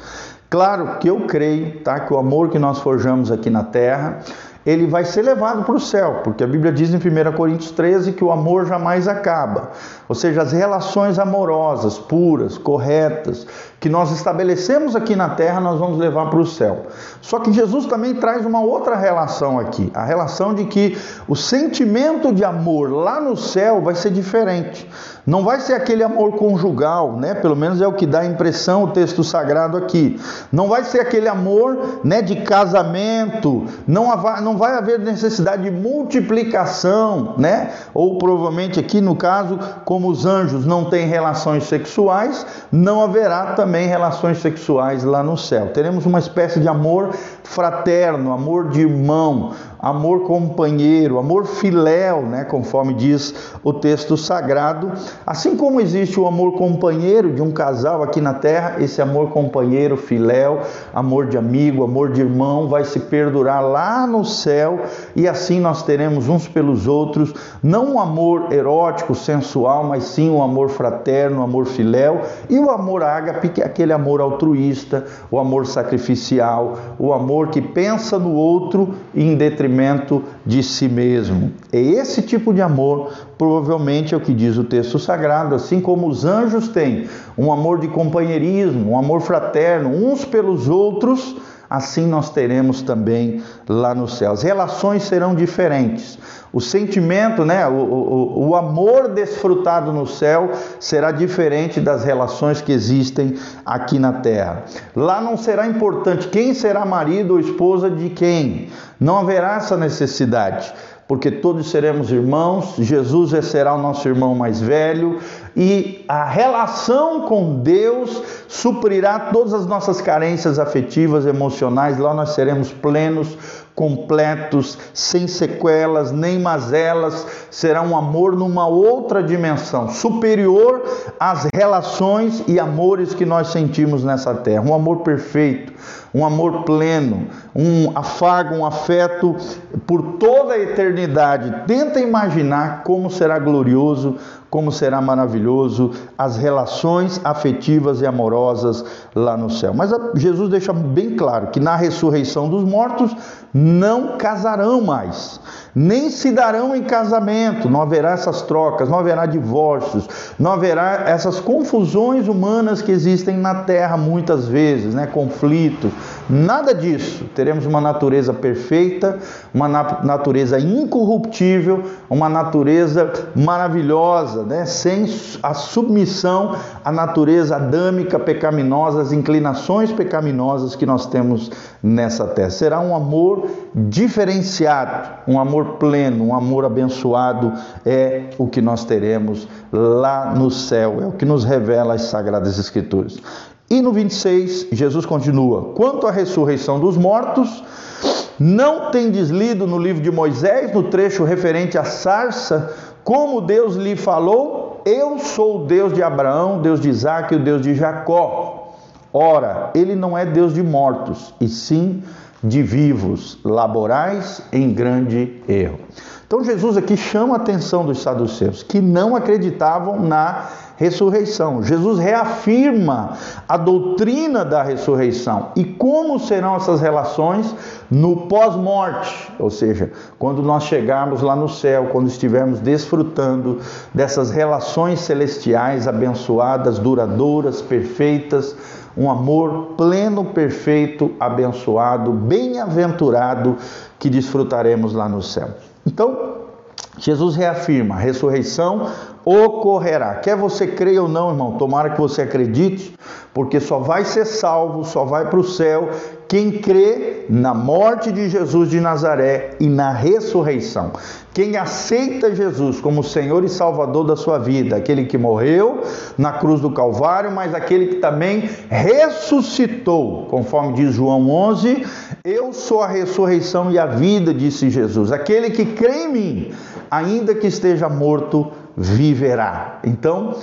Claro 0.50 0.98
que 0.98 1.08
eu 1.08 1.26
creio, 1.26 1.80
tá, 1.80 2.00
que 2.00 2.12
o 2.12 2.18
amor 2.18 2.50
que 2.50 2.58
nós 2.58 2.80
forjamos 2.80 3.30
aqui 3.30 3.48
na 3.48 3.62
terra, 3.62 4.18
ele 4.64 4.86
vai 4.86 5.04
ser 5.04 5.22
levado 5.22 5.64
para 5.64 5.74
o 5.74 5.80
céu, 5.80 6.20
porque 6.22 6.44
a 6.44 6.46
Bíblia 6.46 6.70
diz 6.70 6.90
em 6.92 6.96
1 6.96 7.32
Coríntios 7.32 7.70
13 7.70 8.12
que 8.12 8.22
o 8.22 8.30
amor 8.30 8.66
jamais 8.66 9.08
acaba. 9.08 9.70
Ou 10.08 10.14
seja, 10.14 10.42
as 10.42 10.52
relações 10.52 11.18
amorosas, 11.18 11.98
puras, 11.98 12.58
corretas, 12.58 13.46
que 13.80 13.88
nós 13.88 14.10
estabelecemos 14.10 14.94
aqui 14.94 15.16
na 15.16 15.30
terra, 15.30 15.60
nós 15.60 15.78
vamos 15.78 15.98
levar 15.98 16.28
para 16.28 16.38
o 16.38 16.46
céu. 16.46 16.86
Só 17.22 17.38
que 17.38 17.50
Jesus 17.52 17.86
também 17.86 18.14
traz 18.14 18.44
uma 18.44 18.60
outra 18.60 18.94
relação 18.96 19.58
aqui, 19.58 19.90
a 19.94 20.04
relação 20.04 20.52
de 20.52 20.66
que 20.66 20.98
o 21.26 21.34
sentimento 21.34 22.34
de 22.34 22.44
amor 22.44 22.92
lá 22.92 23.18
no 23.20 23.36
céu 23.36 23.80
vai 23.80 23.94
ser 23.94 24.10
diferente. 24.10 24.86
Não 25.26 25.44
vai 25.44 25.60
ser 25.60 25.74
aquele 25.74 26.02
amor 26.02 26.32
conjugal, 26.32 27.16
né? 27.16 27.34
Pelo 27.34 27.54
menos 27.54 27.80
é 27.80 27.86
o 27.86 27.92
que 27.92 28.06
dá 28.06 28.20
a 28.20 28.26
impressão 28.26 28.84
o 28.84 28.88
texto 28.88 29.22
sagrado 29.22 29.76
aqui. 29.76 30.20
Não 30.50 30.68
vai 30.68 30.84
ser 30.84 31.00
aquele 31.00 31.28
amor, 31.28 32.00
né, 32.02 32.22
de 32.22 32.36
casamento. 32.36 33.66
Não 33.86 34.10
não 34.40 34.56
vai 34.56 34.76
haver 34.76 34.98
necessidade 34.98 35.62
de 35.62 35.70
multiplicação, 35.70 37.34
né? 37.38 37.70
Ou 37.92 38.18
provavelmente 38.18 38.80
aqui 38.80 39.00
no 39.00 39.14
caso, 39.14 39.58
como 39.84 40.08
os 40.08 40.24
anjos 40.24 40.64
não 40.64 40.84
têm 40.84 41.06
relações 41.06 41.64
sexuais, 41.64 42.46
não 42.72 43.02
haverá 43.02 43.52
também 43.52 43.86
relações 43.86 44.38
sexuais 44.38 45.04
lá 45.04 45.22
no 45.22 45.36
céu. 45.36 45.68
Teremos 45.72 46.06
uma 46.06 46.18
espécie 46.18 46.60
de 46.60 46.68
amor 46.68 47.10
fraterno, 47.44 48.32
amor 48.32 48.68
de 48.68 48.80
irmão, 48.80 49.52
amor 49.82 50.20
companheiro, 50.24 51.18
amor 51.18 51.46
filéu, 51.46 52.22
né, 52.22 52.44
conforme 52.44 52.92
diz 52.92 53.34
o 53.64 53.72
texto 53.72 54.16
sagrado. 54.16 54.92
Assim 55.26 55.56
como 55.56 55.80
existe 55.80 56.20
o 56.20 56.26
amor 56.26 56.52
companheiro 56.52 57.32
de 57.32 57.40
um 57.40 57.50
casal 57.50 58.02
aqui 58.02 58.20
na 58.20 58.34
terra, 58.34 58.76
esse 58.78 59.00
amor 59.00 59.30
companheiro, 59.30 59.96
filéu, 59.96 60.60
amor 60.92 61.26
de 61.26 61.38
amigo, 61.38 61.82
amor 61.82 62.12
de 62.12 62.20
irmão 62.20 62.68
vai 62.68 62.84
se 62.84 63.00
perdurar 63.00 63.64
lá 63.64 64.06
no 64.06 64.24
céu 64.24 64.80
e 65.16 65.26
assim 65.26 65.60
nós 65.60 65.82
teremos 65.82 66.28
uns 66.28 66.46
pelos 66.46 66.86
outros, 66.86 67.32
não 67.62 67.94
um 67.94 68.00
amor 68.00 68.52
erótico, 68.52 69.14
sensual, 69.14 69.84
mas 69.84 70.04
sim 70.04 70.28
um 70.28 70.42
amor 70.42 70.68
fraterno, 70.68 71.40
um 71.40 71.42
amor 71.42 71.64
filéu 71.64 72.20
e 72.50 72.58
o 72.58 72.70
amor 72.70 73.02
ágape, 73.02 73.48
que 73.48 73.62
é 73.62 73.64
aquele 73.64 73.92
amor 73.92 74.20
altruísta, 74.20 75.06
o 75.30 75.38
amor 75.38 75.66
sacrificial, 75.66 76.76
o 76.98 77.12
amor 77.14 77.48
que 77.48 77.62
pensa 77.62 78.18
no 78.18 78.34
outro 78.34 78.94
em 79.14 79.34
detrimento 79.34 79.69
detrimento 79.70 80.24
de 80.44 80.62
si 80.62 80.88
mesmo. 80.88 81.52
É 81.72 81.80
esse 81.80 82.22
tipo 82.22 82.52
de 82.52 82.60
amor, 82.60 83.12
provavelmente 83.38 84.12
é 84.12 84.16
o 84.16 84.20
que 84.20 84.34
diz 84.34 84.56
o 84.56 84.64
texto 84.64 84.98
sagrado, 84.98 85.54
assim 85.54 85.80
como 85.80 86.08
os 86.08 86.24
anjos 86.24 86.68
têm 86.68 87.08
um 87.38 87.52
amor 87.52 87.78
de 87.78 87.88
companheirismo, 87.88 88.90
um 88.90 88.98
amor 88.98 89.20
fraterno, 89.20 89.90
uns 89.90 90.24
pelos 90.24 90.68
outros, 90.68 91.36
assim 91.70 92.04
nós 92.04 92.30
teremos 92.30 92.82
também 92.82 93.40
lá 93.68 93.94
no 93.94 94.08
céu. 94.08 94.32
As 94.32 94.42
relações 94.42 95.04
serão 95.04 95.36
diferentes. 95.36 96.18
O 96.52 96.60
sentimento, 96.60 97.44
né, 97.44 97.64
o, 97.68 97.72
o, 97.72 98.48
o, 98.48 98.56
amor 98.56 99.10
desfrutado 99.10 99.92
no 99.92 100.04
céu 100.04 100.50
será 100.80 101.12
diferente 101.12 101.80
das 101.80 102.02
relações 102.02 102.60
que 102.60 102.72
existem 102.72 103.36
aqui 103.64 104.00
na 104.00 104.14
terra. 104.14 104.64
Lá 104.96 105.20
não 105.20 105.36
será 105.36 105.68
importante 105.68 106.26
quem 106.26 106.52
será 106.52 106.84
marido 106.84 107.34
ou 107.34 107.40
esposa 107.40 107.88
de 107.88 108.10
quem, 108.10 108.68
não 108.98 109.18
haverá 109.18 109.58
essa 109.58 109.76
necessidade 109.76 110.74
porque 111.10 111.28
todos 111.28 111.68
seremos 111.68 112.12
irmãos, 112.12 112.76
Jesus 112.78 113.32
será 113.44 113.74
o 113.74 113.82
nosso 113.82 114.06
irmão 114.06 114.32
mais 114.32 114.60
velho 114.60 115.18
e 115.56 116.04
a 116.08 116.24
relação 116.24 117.22
com 117.22 117.60
Deus 117.60 118.22
suprirá 118.48 119.18
todas 119.32 119.52
as 119.52 119.66
nossas 119.66 120.00
carências 120.00 120.58
afetivas, 120.58 121.26
emocionais, 121.26 121.98
lá 121.98 122.14
nós 122.14 122.30
seremos 122.30 122.72
plenos, 122.72 123.36
completos, 123.74 124.76
sem 124.92 125.26
sequelas, 125.26 126.12
nem 126.12 126.38
mazelas, 126.38 127.26
será 127.50 127.80
um 127.80 127.96
amor 127.96 128.36
numa 128.36 128.66
outra 128.66 129.22
dimensão, 129.22 129.88
superior 129.88 130.82
às 131.18 131.46
relações 131.54 132.44
e 132.46 132.60
amores 132.60 133.14
que 133.14 133.24
nós 133.24 133.48
sentimos 133.48 134.04
nessa 134.04 134.34
terra, 134.34 134.62
um 134.62 134.74
amor 134.74 134.98
perfeito, 134.98 135.72
um 136.12 136.26
amor 136.26 136.64
pleno, 136.64 137.28
um 137.54 137.96
afago, 137.96 138.54
um 138.54 138.66
afeto 138.66 139.36
por 139.86 140.18
toda 140.18 140.54
a 140.54 140.58
eternidade. 140.58 141.64
Tenta 141.66 142.00
imaginar 142.00 142.82
como 142.82 143.10
será 143.10 143.38
glorioso, 143.38 144.16
como 144.50 144.72
será 144.72 145.00
maravilhoso 145.00 145.92
as 146.18 146.36
relações 146.36 147.20
afetivas 147.22 148.00
e 148.00 148.06
amorosas 148.06 148.84
lá 149.14 149.36
no 149.36 149.48
céu. 149.48 149.72
Mas 149.72 149.90
Jesus 150.16 150.50
deixa 150.50 150.72
bem 150.72 151.14
claro 151.16 151.46
que 151.48 151.60
na 151.60 151.76
ressurreição 151.76 152.48
dos 152.48 152.64
mortos 152.64 153.14
não 153.54 154.18
casarão 154.18 154.80
mais, 154.80 155.40
nem 155.74 156.10
se 156.10 156.30
darão 156.32 156.74
em 156.74 156.82
casamento, 156.82 157.68
não 157.68 157.82
haverá 157.82 158.12
essas 158.12 158.42
trocas, 158.42 158.88
não 158.88 158.98
haverá 158.98 159.26
divórcios, 159.26 160.08
não 160.38 160.52
haverá 160.52 161.04
essas 161.06 161.40
confusões 161.40 162.28
humanas 162.28 162.82
que 162.82 162.92
existem 162.92 163.36
na 163.36 163.54
terra 163.54 163.96
muitas 163.96 164.46
vezes, 164.48 164.94
né? 164.94 165.06
conflitos, 165.06 165.90
Nada 166.30 166.72
disso. 166.72 167.24
Teremos 167.34 167.66
uma 167.66 167.80
natureza 167.80 168.32
perfeita, 168.32 169.18
uma 169.52 169.66
natureza 169.68 170.60
incorruptível, 170.60 171.82
uma 172.08 172.28
natureza 172.28 173.12
maravilhosa, 173.34 174.44
né? 174.44 174.64
sem 174.64 175.06
a 175.42 175.54
submissão 175.54 176.54
à 176.84 176.92
natureza 176.92 177.56
adâmica 177.56 178.16
pecaminosa, 178.16 179.02
às 179.02 179.10
inclinações 179.10 179.90
pecaminosas 179.90 180.76
que 180.76 180.86
nós 180.86 181.06
temos 181.06 181.50
nessa 181.82 182.24
terra. 182.28 182.50
Será 182.50 182.78
um 182.78 182.94
amor 182.94 183.48
diferenciado, 183.74 185.10
um 185.26 185.40
amor 185.40 185.59
pleno, 185.64 186.26
um 186.26 186.34
amor 186.34 186.64
abençoado 186.64 187.52
é 187.84 188.30
o 188.38 188.46
que 188.46 188.60
nós 188.60 188.84
teremos 188.84 189.48
lá 189.72 190.34
no 190.34 190.50
céu, 190.50 190.98
é 191.00 191.06
o 191.06 191.12
que 191.12 191.24
nos 191.24 191.44
revela 191.44 191.94
as 191.94 192.02
Sagradas 192.02 192.58
Escrituras. 192.58 193.18
E 193.68 193.80
no 193.80 193.92
26, 193.92 194.68
Jesus 194.72 195.06
continua: 195.06 195.72
Quanto 195.74 196.06
à 196.06 196.10
ressurreição 196.10 196.80
dos 196.80 196.96
mortos, 196.96 197.62
não 198.38 198.90
tem 198.90 199.10
deslido 199.10 199.66
no 199.66 199.78
livro 199.78 200.02
de 200.02 200.10
Moisés, 200.10 200.72
no 200.74 200.84
trecho 200.84 201.24
referente 201.24 201.78
à 201.78 201.84
sarça, 201.84 202.74
como 203.04 203.40
Deus 203.40 203.76
lhe 203.76 203.94
falou: 203.94 204.82
Eu 204.84 205.18
sou 205.18 205.62
o 205.62 205.66
Deus 205.66 205.92
de 205.92 206.02
Abraão, 206.02 206.60
Deus 206.60 206.80
de 206.80 206.88
Isaac 206.88 207.32
e 207.32 207.36
o 207.36 207.44
Deus 207.44 207.62
de 207.62 207.74
Jacó. 207.74 208.74
Ora, 209.12 209.70
ele 209.74 209.94
não 209.94 210.16
é 210.16 210.24
Deus 210.24 210.54
de 210.54 210.62
mortos, 210.62 211.34
e 211.40 211.48
sim 211.48 212.02
de 212.42 212.62
vivos, 212.62 213.38
laborais 213.44 214.42
em 214.52 214.72
grande 214.72 215.42
erro. 215.48 215.78
Então 216.26 216.44
Jesus 216.44 216.76
aqui 216.76 216.96
chama 216.96 217.34
a 217.34 217.36
atenção 217.38 217.84
dos 217.84 218.00
saduceus 218.02 218.62
que 218.62 218.80
não 218.80 219.16
acreditavam 219.16 220.00
na 220.00 220.48
ressurreição. 220.76 221.62
Jesus 221.62 221.98
reafirma 221.98 223.18
a 223.48 223.56
doutrina 223.56 224.44
da 224.44 224.62
ressurreição 224.62 225.48
e 225.56 225.64
como 225.64 226.20
serão 226.20 226.54
essas 226.54 226.80
relações 226.80 227.54
no 227.90 228.28
pós-morte, 228.28 229.30
ou 229.38 229.50
seja, 229.50 229.90
quando 230.18 230.40
nós 230.40 230.62
chegarmos 230.62 231.20
lá 231.20 231.34
no 231.34 231.48
céu, 231.48 231.88
quando 231.92 232.06
estivermos 232.06 232.60
desfrutando 232.60 233.58
dessas 233.92 234.30
relações 234.30 235.00
celestiais 235.00 235.88
abençoadas, 235.88 236.78
duradouras, 236.78 237.60
perfeitas, 237.60 238.54
um 238.96 239.10
amor 239.10 239.74
pleno, 239.76 240.24
perfeito, 240.26 241.12
abençoado, 241.18 242.12
bem-aventurado 242.12 243.56
que 243.98 244.10
desfrutaremos 244.10 244.92
lá 244.92 245.08
no 245.08 245.22
céu. 245.22 245.50
Então, 245.86 246.34
Jesus 246.98 247.36
reafirma: 247.36 247.94
a 247.94 247.98
ressurreição 247.98 248.90
ocorrerá. 249.24 250.16
Quer 250.16 250.36
você 250.36 250.66
creia 250.66 251.02
ou 251.02 251.08
não, 251.08 251.30
irmão, 251.30 251.56
tomara 251.56 251.90
que 251.90 252.00
você 252.00 252.22
acredite, 252.22 252.94
porque 253.32 253.60
só 253.60 253.78
vai 253.78 254.04
ser 254.04 254.24
salvo, 254.24 254.84
só 254.84 255.04
vai 255.04 255.28
para 255.28 255.38
o 255.38 255.44
céu 255.44 255.88
quem 256.30 256.52
crê 256.52 257.24
na 257.28 257.52
morte 257.52 258.12
de 258.12 258.28
Jesus 258.28 258.70
de 258.70 258.80
Nazaré 258.80 259.56
e 259.58 259.68
na 259.68 259.90
ressurreição. 259.90 260.92
Quem 261.34 261.56
aceita 261.56 262.32
Jesus 262.32 262.80
como 262.80 263.02
Senhor 263.02 263.42
e 263.42 263.48
Salvador 263.48 264.06
da 264.06 264.14
sua 264.14 264.38
vida, 264.38 264.76
aquele 264.76 265.06
que 265.06 265.18
morreu 265.18 265.82
na 266.16 266.34
cruz 266.34 266.60
do 266.60 266.70
Calvário, 266.70 267.32
mas 267.32 267.52
aquele 267.52 267.86
que 267.86 267.94
também 267.96 268.48
ressuscitou, 268.68 270.26
conforme 270.26 270.74
diz 270.74 270.94
João 270.94 271.28
11, 271.28 271.84
eu 272.24 272.52
sou 272.52 272.80
a 272.80 272.86
ressurreição 272.86 273.72
e 273.72 273.76
a 273.76 273.86
vida, 273.86 274.32
disse 274.32 274.70
Jesus. 274.70 275.10
Aquele 275.10 275.50
que 275.50 275.66
crê 275.66 276.04
em 276.04 276.12
mim, 276.12 276.52
ainda 276.88 277.34
que 277.34 277.48
esteja 277.48 277.88
morto, 277.88 278.52
viverá. 278.76 279.80
Então, 279.82 280.36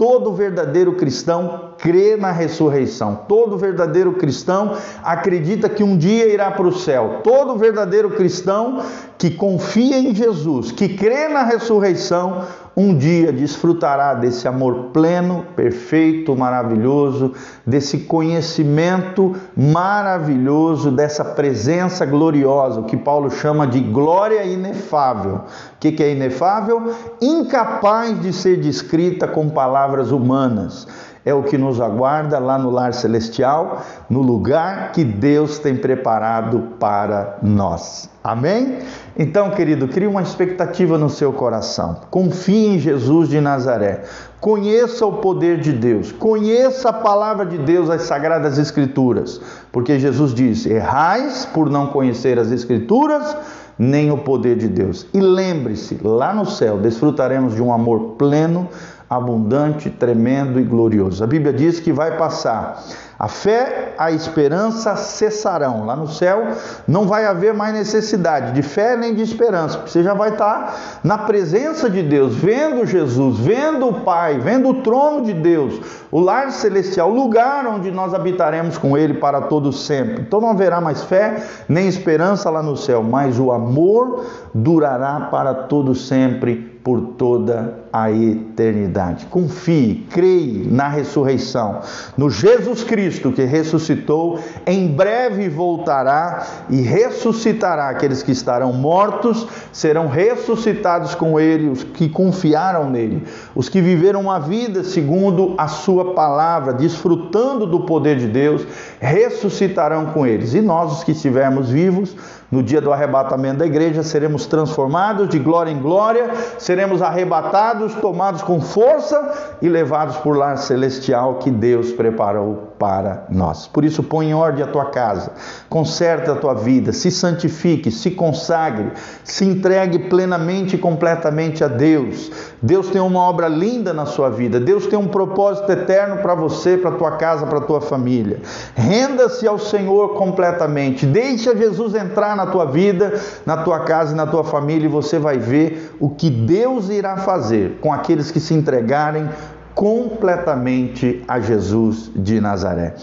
todo 0.00 0.32
verdadeiro 0.32 0.94
cristão 0.94 1.72
crê 1.76 2.16
na 2.16 2.32
ressurreição. 2.32 3.20
Todo 3.28 3.58
verdadeiro 3.58 4.14
cristão 4.14 4.74
acredita 5.02 5.68
que 5.68 5.84
um 5.84 5.94
dia 5.94 6.26
irá 6.26 6.50
para 6.50 6.66
o 6.66 6.72
céu. 6.72 7.20
Todo 7.22 7.58
verdadeiro 7.58 8.08
cristão 8.08 8.82
que 9.18 9.30
confia 9.30 9.98
em 9.98 10.14
Jesus, 10.14 10.72
que 10.72 10.88
crê 10.88 11.28
na 11.28 11.42
ressurreição, 11.42 12.46
um 12.80 12.96
dia 12.96 13.30
desfrutará 13.30 14.14
desse 14.14 14.48
amor 14.48 14.86
pleno, 14.90 15.44
perfeito, 15.54 16.34
maravilhoso, 16.34 17.34
desse 17.66 17.98
conhecimento 17.98 19.36
maravilhoso, 19.54 20.90
dessa 20.90 21.22
presença 21.22 22.06
gloriosa, 22.06 22.80
o 22.80 22.84
que 22.84 22.96
Paulo 22.96 23.30
chama 23.30 23.66
de 23.66 23.80
glória 23.80 24.42
inefável. 24.44 25.42
O 25.74 25.78
que 25.78 26.02
é 26.02 26.12
inefável? 26.12 26.94
Incapaz 27.20 28.18
de 28.18 28.32
ser 28.32 28.58
descrita 28.58 29.28
com 29.28 29.50
palavras 29.50 30.10
humanas 30.10 30.86
é 31.24 31.34
o 31.34 31.42
que 31.42 31.58
nos 31.58 31.80
aguarda 31.80 32.38
lá 32.38 32.58
no 32.58 32.70
lar 32.70 32.94
celestial, 32.94 33.82
no 34.08 34.22
lugar 34.22 34.92
que 34.92 35.04
Deus 35.04 35.58
tem 35.58 35.76
preparado 35.76 36.74
para 36.78 37.38
nós. 37.42 38.08
Amém? 38.22 38.78
Então, 39.18 39.50
querido, 39.50 39.88
crie 39.88 40.06
uma 40.06 40.22
expectativa 40.22 40.96
no 40.96 41.08
seu 41.08 41.32
coração. 41.32 42.00
Confie 42.10 42.74
em 42.74 42.78
Jesus 42.78 43.28
de 43.28 43.40
Nazaré. 43.40 44.02
Conheça 44.40 45.04
o 45.04 45.14
poder 45.14 45.58
de 45.58 45.72
Deus. 45.72 46.12
Conheça 46.12 46.90
a 46.90 46.92
palavra 46.92 47.44
de 47.44 47.58
Deus, 47.58 47.90
as 47.90 48.02
sagradas 48.02 48.58
escrituras. 48.58 49.40
Porque 49.72 49.98
Jesus 49.98 50.34
disse: 50.34 50.70
"Errais 50.70 51.46
por 51.46 51.68
não 51.68 51.88
conhecer 51.88 52.38
as 52.38 52.50
escrituras, 52.50 53.36
nem 53.78 54.10
o 54.10 54.18
poder 54.18 54.56
de 54.56 54.68
Deus". 54.68 55.06
E 55.12 55.20
lembre-se, 55.20 55.98
lá 56.02 56.34
no 56.34 56.46
céu 56.46 56.78
desfrutaremos 56.78 57.54
de 57.54 57.62
um 57.62 57.72
amor 57.72 58.16
pleno, 58.18 58.68
abundante, 59.10 59.90
tremendo 59.90 60.60
e 60.60 60.62
glorioso. 60.62 61.24
A 61.24 61.26
Bíblia 61.26 61.52
diz 61.52 61.80
que 61.80 61.92
vai 61.92 62.16
passar. 62.16 62.80
A 63.20 63.28
fé, 63.28 63.92
a 63.98 64.10
esperança 64.10 64.96
cessarão. 64.96 65.84
Lá 65.84 65.94
no 65.94 66.08
céu 66.08 66.52
não 66.88 67.06
vai 67.06 67.26
haver 67.26 67.52
mais 67.52 67.74
necessidade 67.74 68.52
de 68.52 68.62
fé 68.62 68.96
nem 68.96 69.14
de 69.14 69.20
esperança, 69.20 69.76
porque 69.76 69.90
você 69.90 70.02
já 70.02 70.14
vai 70.14 70.30
estar 70.30 71.00
na 71.04 71.18
presença 71.18 71.90
de 71.90 72.02
Deus, 72.02 72.34
vendo 72.34 72.86
Jesus, 72.86 73.38
vendo 73.38 73.88
o 73.88 74.00
Pai, 74.00 74.38
vendo 74.38 74.70
o 74.70 74.82
trono 74.82 75.22
de 75.22 75.34
Deus, 75.34 75.82
o 76.10 76.18
lar 76.18 76.50
celestial, 76.50 77.10
o 77.10 77.14
lugar 77.14 77.66
onde 77.66 77.90
nós 77.90 78.14
habitaremos 78.14 78.78
com 78.78 78.96
Ele 78.96 79.12
para 79.12 79.42
todo 79.42 79.70
sempre. 79.70 80.22
Então 80.22 80.40
não 80.40 80.52
haverá 80.52 80.80
mais 80.80 81.02
fé 81.02 81.44
nem 81.68 81.88
esperança 81.88 82.48
lá 82.48 82.62
no 82.62 82.74
céu, 82.74 83.02
mas 83.02 83.38
o 83.38 83.52
amor 83.52 84.24
durará 84.54 85.28
para 85.30 85.52
todo 85.52 85.94
sempre 85.94 86.70
por 86.82 87.00
toda 87.18 87.78
a 87.92 88.10
eternidade. 88.10 89.26
Confie, 89.26 90.06
creia 90.10 90.64
na 90.70 90.88
ressurreição, 90.88 91.80
no 92.16 92.30
Jesus 92.30 92.82
Cristo 92.82 93.09
que 93.18 93.44
ressuscitou, 93.44 94.38
em 94.66 94.88
breve 94.88 95.48
voltará 95.48 96.46
e 96.68 96.80
ressuscitará 96.80 97.88
aqueles 97.88 98.22
que 98.22 98.32
estarão 98.32 98.72
mortos, 98.72 99.46
serão 99.72 100.08
ressuscitados 100.08 101.14
com 101.14 101.40
ele, 101.40 101.68
os 101.68 101.82
que 101.82 102.08
confiaram 102.08 102.88
nele, 102.88 103.26
os 103.54 103.68
que 103.68 103.80
viveram 103.80 104.20
uma 104.20 104.38
vida 104.38 104.84
segundo 104.84 105.54
a 105.58 105.68
sua 105.68 106.14
palavra, 106.14 106.72
desfrutando 106.72 107.66
do 107.66 107.80
poder 107.80 108.16
de 108.16 108.26
Deus, 108.26 108.66
ressuscitarão 109.00 110.06
com 110.06 110.26
eles. 110.26 110.54
E 110.54 110.60
nós, 110.60 110.92
os 110.92 111.04
que 111.04 111.12
estivermos 111.12 111.70
vivos, 111.70 112.14
no 112.50 112.62
dia 112.62 112.80
do 112.80 112.92
arrebatamento 112.92 113.58
da 113.58 113.66
igreja, 113.66 114.02
seremos 114.02 114.46
transformados 114.46 115.28
de 115.28 115.38
glória 115.38 115.70
em 115.70 115.80
glória, 115.80 116.30
seremos 116.58 117.00
arrebatados, 117.00 117.94
tomados 117.94 118.42
com 118.42 118.60
força 118.60 119.56
e 119.62 119.68
levados 119.68 120.16
por 120.16 120.36
lar 120.36 120.58
celestial 120.58 121.36
que 121.36 121.50
Deus 121.50 121.92
preparou 121.92 122.69
para 122.80 123.26
nós. 123.28 123.66
Por 123.66 123.84
isso, 123.84 124.02
põe 124.02 124.30
em 124.30 124.34
ordem 124.34 124.64
a 124.64 124.66
tua 124.66 124.86
casa, 124.86 125.32
conserta 125.68 126.32
a 126.32 126.36
tua 126.36 126.54
vida, 126.54 126.94
se 126.94 127.10
santifique, 127.10 127.90
se 127.90 128.10
consagre, 128.10 128.92
se 129.22 129.44
entregue 129.44 129.98
plenamente 130.08 130.76
e 130.76 130.78
completamente 130.78 131.62
a 131.62 131.68
Deus. 131.68 132.32
Deus 132.62 132.88
tem 132.88 132.98
uma 132.98 133.20
obra 133.20 133.48
linda 133.48 133.92
na 133.92 134.06
sua 134.06 134.30
vida, 134.30 134.58
Deus 134.58 134.86
tem 134.86 134.98
um 134.98 135.08
propósito 135.08 135.70
eterno 135.70 136.22
para 136.22 136.34
você, 136.34 136.78
para 136.78 136.92
tua 136.92 137.18
casa, 137.18 137.46
para 137.46 137.60
tua 137.60 137.82
família. 137.82 138.40
Renda-se 138.74 139.46
ao 139.46 139.58
Senhor 139.58 140.14
completamente, 140.14 141.04
deixa 141.04 141.54
Jesus 141.54 141.94
entrar 141.94 142.34
na 142.34 142.46
tua 142.46 142.64
vida, 142.64 143.12
na 143.44 143.58
tua 143.58 143.80
casa 143.80 144.14
e 144.14 144.16
na 144.16 144.26
tua 144.26 144.42
família 144.42 144.86
e 144.86 144.90
você 144.90 145.18
vai 145.18 145.36
ver 145.36 145.94
o 146.00 146.08
que 146.08 146.30
Deus 146.30 146.88
irá 146.88 147.18
fazer 147.18 147.76
com 147.82 147.92
aqueles 147.92 148.30
que 148.30 148.40
se 148.40 148.54
entregarem 148.54 149.28
completamente 149.74 151.22
a 151.26 151.40
Jesus 151.40 152.10
de 152.14 152.40
Nazaré. 152.40 152.94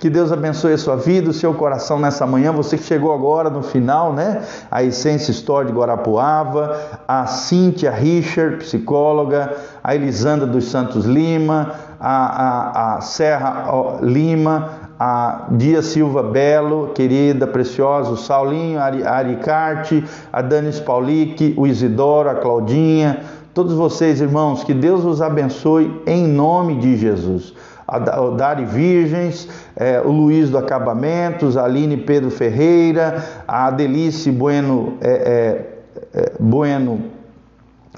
Que 0.00 0.10
Deus 0.10 0.32
abençoe 0.32 0.72
a 0.72 0.78
sua 0.78 0.96
vida, 0.96 1.30
o 1.30 1.32
seu 1.32 1.54
coração 1.54 1.96
nessa 1.98 2.26
manhã. 2.26 2.50
Você 2.52 2.76
que 2.76 2.82
chegou 2.82 3.12
agora 3.14 3.48
no 3.48 3.62
final, 3.62 4.12
né? 4.12 4.42
A 4.68 4.82
Essência 4.82 5.30
Store 5.30 5.64
de 5.64 5.72
Guarapuava, 5.72 6.76
a 7.06 7.26
Cíntia 7.26 7.92
Richard, 7.92 8.56
psicóloga, 8.56 9.52
a 9.82 9.94
Elisandra 9.94 10.44
dos 10.44 10.64
Santos 10.64 11.04
Lima, 11.04 11.72
a, 12.00 12.16
a, 12.16 12.96
a 12.96 13.00
Serra 13.00 13.98
Lima, 14.02 14.70
a 14.98 15.46
Dia 15.52 15.82
Silva 15.82 16.22
Belo, 16.22 16.92
querida, 16.94 17.46
preciosa, 17.46 18.10
o 18.10 18.16
Saulinho, 18.16 18.80
a 18.80 19.10
Aricarte, 19.10 20.04
a 20.32 20.42
Danis 20.42 20.80
Paulique, 20.80 21.54
o 21.56 21.64
Isidoro, 21.66 22.28
a 22.28 22.34
Claudinha, 22.34 23.20
todos 23.54 23.74
vocês, 23.74 24.20
irmãos, 24.20 24.64
que 24.64 24.74
Deus 24.74 25.04
os 25.04 25.20
abençoe 25.20 26.02
em 26.06 26.26
nome 26.26 26.76
de 26.76 26.96
Jesus. 26.96 27.54
o 27.86 28.30
Dari 28.30 28.64
Virgens, 28.64 29.48
é, 29.76 30.00
o 30.00 30.10
Luiz 30.10 30.50
do 30.50 30.58
Acabamentos, 30.58 31.56
a 31.56 31.64
Aline 31.64 31.96
Pedro 31.96 32.30
Ferreira, 32.30 33.24
a 33.46 33.66
Adelice 33.66 34.30
Bueno, 34.30 34.94
é, 35.00 35.66
é, 36.14 36.20
é 36.20 36.32
bueno 36.38 37.21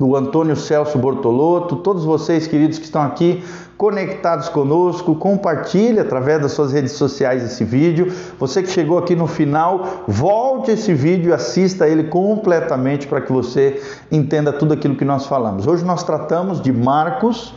o 0.01 0.17
Antônio 0.17 0.57
Celso 0.57 0.99
Bortolotto, 0.99 1.77
todos 1.77 2.05
vocês 2.05 2.49
queridos 2.49 2.79
que 2.79 2.85
estão 2.85 3.03
aqui 3.03 3.45
conectados 3.77 4.49
conosco, 4.49 5.15
compartilhe 5.15 6.01
através 6.01 6.41
das 6.41 6.53
suas 6.53 6.73
redes 6.73 6.93
sociais 6.93 7.45
esse 7.45 7.65
vídeo. 7.65 8.13
Você 8.39 8.63
que 8.63 8.71
chegou 8.71 8.99
aqui 8.99 9.15
no 9.15 9.27
final, 9.27 10.05
volte 10.09 10.73
esse 10.73 10.93
vídeo 10.93 11.31
e 11.31 11.33
assista 11.33 11.87
ele 11.87 12.05
completamente 12.05 13.07
para 13.07 13.21
que 13.21 13.33
você 13.33 13.81
entenda 14.11 14.53
tudo 14.53 14.75
aquilo 14.75 14.97
que 14.97 15.05
nós 15.05 15.27
falamos. 15.27 15.67
Hoje 15.67 15.85
nós 15.85 16.03
tratamos 16.03 16.61
de 16.61 16.73
Marcos 16.73 17.55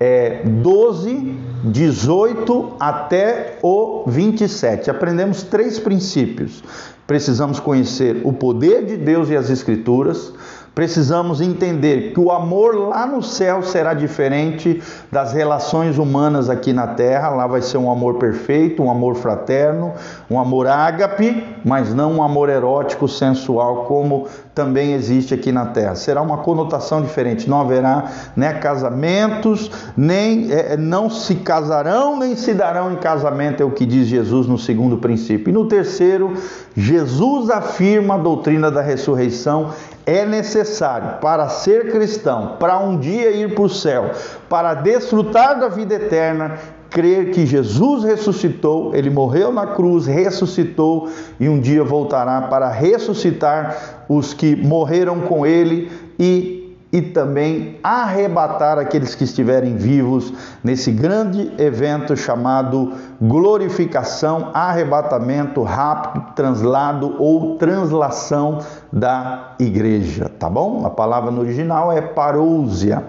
é, 0.00 0.42
12, 0.44 1.34
18 1.64 2.72
até 2.78 3.58
o 3.62 4.04
27. 4.06 4.90
Aprendemos 4.90 5.42
três 5.42 5.78
princípios. 5.78 6.62
Precisamos 7.06 7.58
conhecer 7.58 8.20
o 8.24 8.32
poder 8.32 8.84
de 8.84 8.96
Deus 8.96 9.30
e 9.30 9.36
as 9.36 9.48
Escrituras 9.48 10.32
Precisamos 10.78 11.40
entender 11.40 12.12
que 12.12 12.20
o 12.20 12.30
amor 12.30 12.72
lá 12.76 13.04
no 13.04 13.20
céu 13.20 13.64
será 13.64 13.94
diferente 13.94 14.80
das 15.10 15.32
relações 15.32 15.98
humanas 15.98 16.48
aqui 16.48 16.72
na 16.72 16.86
terra. 16.86 17.30
Lá 17.30 17.48
vai 17.48 17.60
ser 17.62 17.78
um 17.78 17.90
amor 17.90 18.14
perfeito, 18.14 18.84
um 18.84 18.88
amor 18.88 19.16
fraterno, 19.16 19.92
um 20.30 20.38
amor 20.38 20.68
ágape, 20.68 21.44
mas 21.64 21.92
não 21.92 22.12
um 22.12 22.22
amor 22.22 22.48
erótico, 22.48 23.08
sensual, 23.08 23.86
como 23.86 24.28
também 24.54 24.92
existe 24.92 25.34
aqui 25.34 25.50
na 25.50 25.66
terra. 25.66 25.96
Será 25.96 26.22
uma 26.22 26.38
conotação 26.38 27.02
diferente. 27.02 27.50
Não 27.50 27.60
haverá 27.60 28.04
né, 28.36 28.52
casamentos, 28.52 29.72
nem 29.96 30.52
é, 30.52 30.76
não 30.76 31.10
se 31.10 31.34
casarão, 31.34 32.16
nem 32.16 32.36
se 32.36 32.54
darão 32.54 32.92
em 32.92 32.96
casamento, 32.96 33.60
é 33.60 33.66
o 33.66 33.72
que 33.72 33.84
diz 33.84 34.06
Jesus 34.06 34.46
no 34.46 34.56
segundo 34.56 34.98
princípio. 34.98 35.50
E 35.50 35.52
no 35.52 35.66
terceiro, 35.66 36.34
Jesus 36.76 37.50
afirma 37.50 38.14
a 38.14 38.18
doutrina 38.18 38.70
da 38.70 38.80
ressurreição 38.80 39.70
é 40.08 40.24
necessário 40.24 41.20
para 41.20 41.50
ser 41.50 41.92
cristão, 41.92 42.56
para 42.58 42.78
um 42.78 42.98
dia 42.98 43.30
ir 43.30 43.54
para 43.54 43.64
o 43.64 43.68
céu, 43.68 44.10
para 44.48 44.72
desfrutar 44.72 45.60
da 45.60 45.68
vida 45.68 45.96
eterna, 45.96 46.56
crer 46.88 47.30
que 47.30 47.44
Jesus 47.44 48.04
ressuscitou, 48.04 48.94
ele 48.94 49.10
morreu 49.10 49.52
na 49.52 49.66
cruz, 49.66 50.06
ressuscitou 50.06 51.10
e 51.38 51.46
um 51.46 51.60
dia 51.60 51.84
voltará 51.84 52.40
para 52.48 52.70
ressuscitar 52.70 54.06
os 54.08 54.32
que 54.32 54.56
morreram 54.56 55.20
com 55.20 55.44
ele 55.44 55.92
e 56.18 56.57
e 56.90 57.02
também 57.02 57.78
arrebatar 57.82 58.78
aqueles 58.78 59.14
que 59.14 59.24
estiverem 59.24 59.76
vivos 59.76 60.32
nesse 60.64 60.90
grande 60.90 61.52
evento 61.58 62.16
chamado 62.16 62.92
glorificação, 63.20 64.50
arrebatamento 64.54 65.62
rápido, 65.62 66.32
translado 66.34 67.16
ou 67.18 67.56
translação 67.56 68.60
da 68.92 69.54
igreja, 69.58 70.30
tá 70.38 70.48
bom? 70.48 70.86
A 70.86 70.90
palavra 70.90 71.30
no 71.30 71.40
original 71.40 71.92
é 71.92 72.00
parousia, 72.00 73.04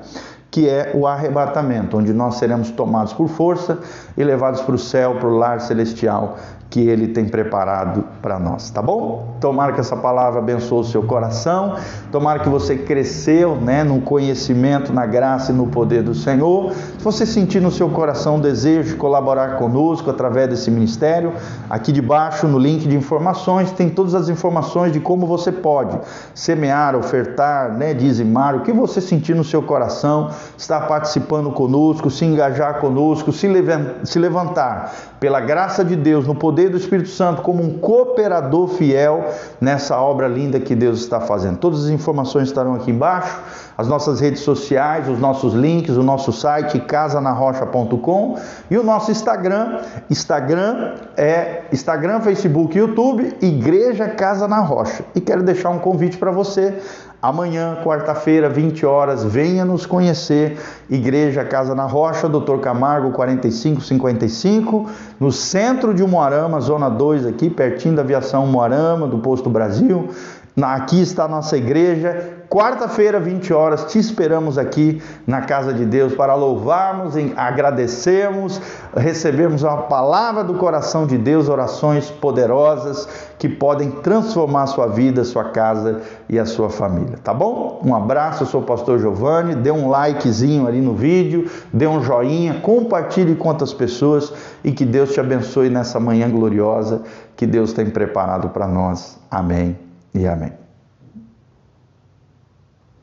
que 0.59 0.67
é 0.67 0.91
o 0.93 1.07
arrebatamento, 1.07 1.97
onde 1.97 2.11
nós 2.11 2.35
seremos 2.35 2.69
tomados 2.69 3.13
por 3.13 3.29
força 3.29 3.79
e 4.17 4.23
levados 4.25 4.59
para 4.59 4.75
o 4.75 4.77
céu, 4.77 5.15
para 5.15 5.29
o 5.29 5.37
lar 5.37 5.61
celestial 5.61 6.37
que 6.69 6.81
Ele 6.81 7.07
tem 7.07 7.25
preparado 7.25 8.03
para 8.21 8.37
nós, 8.37 8.69
tá 8.69 8.81
bom? 8.81 9.35
Tomara 9.41 9.73
que 9.73 9.79
essa 9.79 9.95
palavra 9.95 10.39
abençoe 10.39 10.81
o 10.81 10.83
seu 10.83 11.01
coração, 11.01 11.75
tomara 12.11 12.39
que 12.39 12.49
você 12.49 12.75
cresceu 12.75 13.55
né, 13.55 13.83
no 13.83 14.01
conhecimento, 14.01 14.93
na 14.93 15.05
graça 15.05 15.51
e 15.51 15.55
no 15.55 15.67
poder 15.67 16.03
do 16.03 16.13
Senhor. 16.13 16.71
Se 16.71 17.03
você 17.03 17.25
sentir 17.25 17.59
no 17.59 17.71
seu 17.71 17.89
coração 17.89 18.37
o 18.37 18.39
desejo 18.39 18.89
de 18.89 18.95
colaborar 18.95 19.57
conosco 19.57 20.11
através 20.11 20.47
desse 20.47 20.69
ministério, 20.69 21.33
aqui 21.69 21.91
debaixo 21.91 22.47
no 22.47 22.59
link 22.59 22.87
de 22.87 22.95
informações 22.95 23.71
tem 23.71 23.89
todas 23.89 24.13
as 24.13 24.29
informações 24.29 24.91
de 24.91 24.99
como 24.99 25.25
você 25.25 25.51
pode 25.51 25.97
semear, 26.35 26.95
ofertar, 26.95 27.75
né, 27.75 27.95
dizimar, 27.95 28.55
o 28.55 28.61
que 28.61 28.71
você 28.71 29.01
sentir 29.01 29.35
no 29.35 29.43
seu 29.43 29.63
coração, 29.63 30.29
estar 30.57 30.81
participando 30.87 31.51
conosco, 31.51 32.09
se 32.09 32.25
engajar 32.25 32.79
conosco, 32.79 33.31
se 33.31 34.19
levantar 34.19 34.93
pela 35.19 35.39
graça 35.41 35.83
de 35.83 35.95
Deus, 35.95 36.25
no 36.25 36.35
poder 36.35 36.69
do 36.69 36.77
Espírito 36.77 37.09
Santo, 37.09 37.41
como 37.41 37.61
um 37.61 37.77
cooperador 37.77 38.67
fiel 38.69 39.25
nessa 39.59 39.99
obra 39.99 40.27
linda 40.27 40.59
que 40.59 40.73
Deus 40.73 40.99
está 41.01 41.19
fazendo. 41.19 41.57
Todas 41.57 41.85
as 41.85 41.89
informações 41.89 42.47
estarão 42.47 42.75
aqui 42.75 42.91
embaixo, 42.91 43.37
as 43.77 43.87
nossas 43.87 44.19
redes 44.19 44.41
sociais, 44.41 45.07
os 45.07 45.19
nossos 45.19 45.53
links, 45.53 45.95
o 45.95 46.03
nosso 46.03 46.31
site 46.31 46.79
casanarrocha.com 46.79 48.37
e 48.69 48.77
o 48.77 48.83
nosso 48.83 49.11
Instagram, 49.11 49.79
Instagram 50.09 50.95
é 51.15 51.63
Instagram, 51.71 52.21
Facebook, 52.21 52.77
YouTube, 52.77 53.37
Igreja 53.41 54.09
Casa 54.09 54.47
na 54.47 54.59
Rocha. 54.59 55.03
E 55.15 55.21
quero 55.21 55.43
deixar 55.43 55.69
um 55.69 55.79
convite 55.79 56.17
para 56.17 56.31
você 56.31 56.81
Amanhã, 57.21 57.77
quarta-feira, 57.83 58.47
20 58.47 58.85
horas, 58.85 59.25
venha 59.25 59.65
nos 59.65 59.85
conhecer. 59.85 60.57
Igreja 60.89 61.43
Casa 61.43 61.75
na 61.75 61.83
Rocha, 61.83 62.29
Doutor 62.29 62.61
Camargo 62.61 63.11
4555, 63.11 64.89
no 65.19 65.29
centro 65.29 65.93
de 65.93 66.01
Moarama, 66.01 66.61
zona 66.61 66.87
2 66.87 67.25
aqui, 67.25 67.49
pertinho 67.49 67.95
da 67.95 68.03
aviação 68.03 68.47
Moarama, 68.47 69.05
do 69.05 69.19
Posto 69.19 69.49
Brasil. 69.49 70.09
Aqui 70.61 71.01
está 71.01 71.25
a 71.25 71.27
nossa 71.27 71.55
igreja. 71.55 72.39
Quarta-feira, 72.49 73.19
20 73.19 73.53
horas, 73.53 73.85
te 73.85 73.99
esperamos 73.99 74.57
aqui 74.57 75.01
na 75.27 75.41
casa 75.41 75.71
de 75.71 75.85
Deus 75.85 76.15
para 76.15 76.33
louvarmos, 76.33 77.13
agradecermos, 77.37 78.59
recebermos 78.97 79.63
a 79.63 79.77
palavra 79.77 80.43
do 80.43 80.55
coração 80.55 81.05
de 81.05 81.15
Deus, 81.15 81.47
orações 81.47 82.09
poderosas 82.09 83.07
que 83.37 83.47
podem 83.47 83.91
transformar 83.91 84.63
a 84.63 84.67
sua 84.67 84.87
vida, 84.87 85.21
a 85.21 85.25
sua 85.25 85.45
casa 85.45 86.01
e 86.27 86.39
a 86.39 86.45
sua 86.45 86.71
família, 86.71 87.19
tá 87.23 87.33
bom? 87.33 87.81
Um 87.85 87.95
abraço, 87.95 88.43
eu 88.43 88.47
sou 88.47 88.61
o 88.61 88.65
pastor 88.65 88.97
Giovanni, 88.97 89.53
dê 89.53 89.69
um 89.69 89.87
likezinho 89.87 90.67
ali 90.67 90.81
no 90.81 90.95
vídeo, 90.95 91.49
dê 91.71 91.85
um 91.85 92.01
joinha, 92.01 92.55
compartilhe 92.61 93.35
com 93.35 93.47
outras 93.47 93.73
pessoas 93.73 94.33
e 94.63 94.71
que 94.71 94.85
Deus 94.85 95.13
te 95.13 95.19
abençoe 95.19 95.69
nessa 95.69 95.99
manhã 95.99 96.27
gloriosa 96.27 97.03
que 97.35 97.45
Deus 97.45 97.73
tem 97.73 97.89
preparado 97.89 98.49
para 98.49 98.67
nós. 98.67 99.19
Amém 99.29 99.88
e 100.13 100.27
amém. 100.27 100.58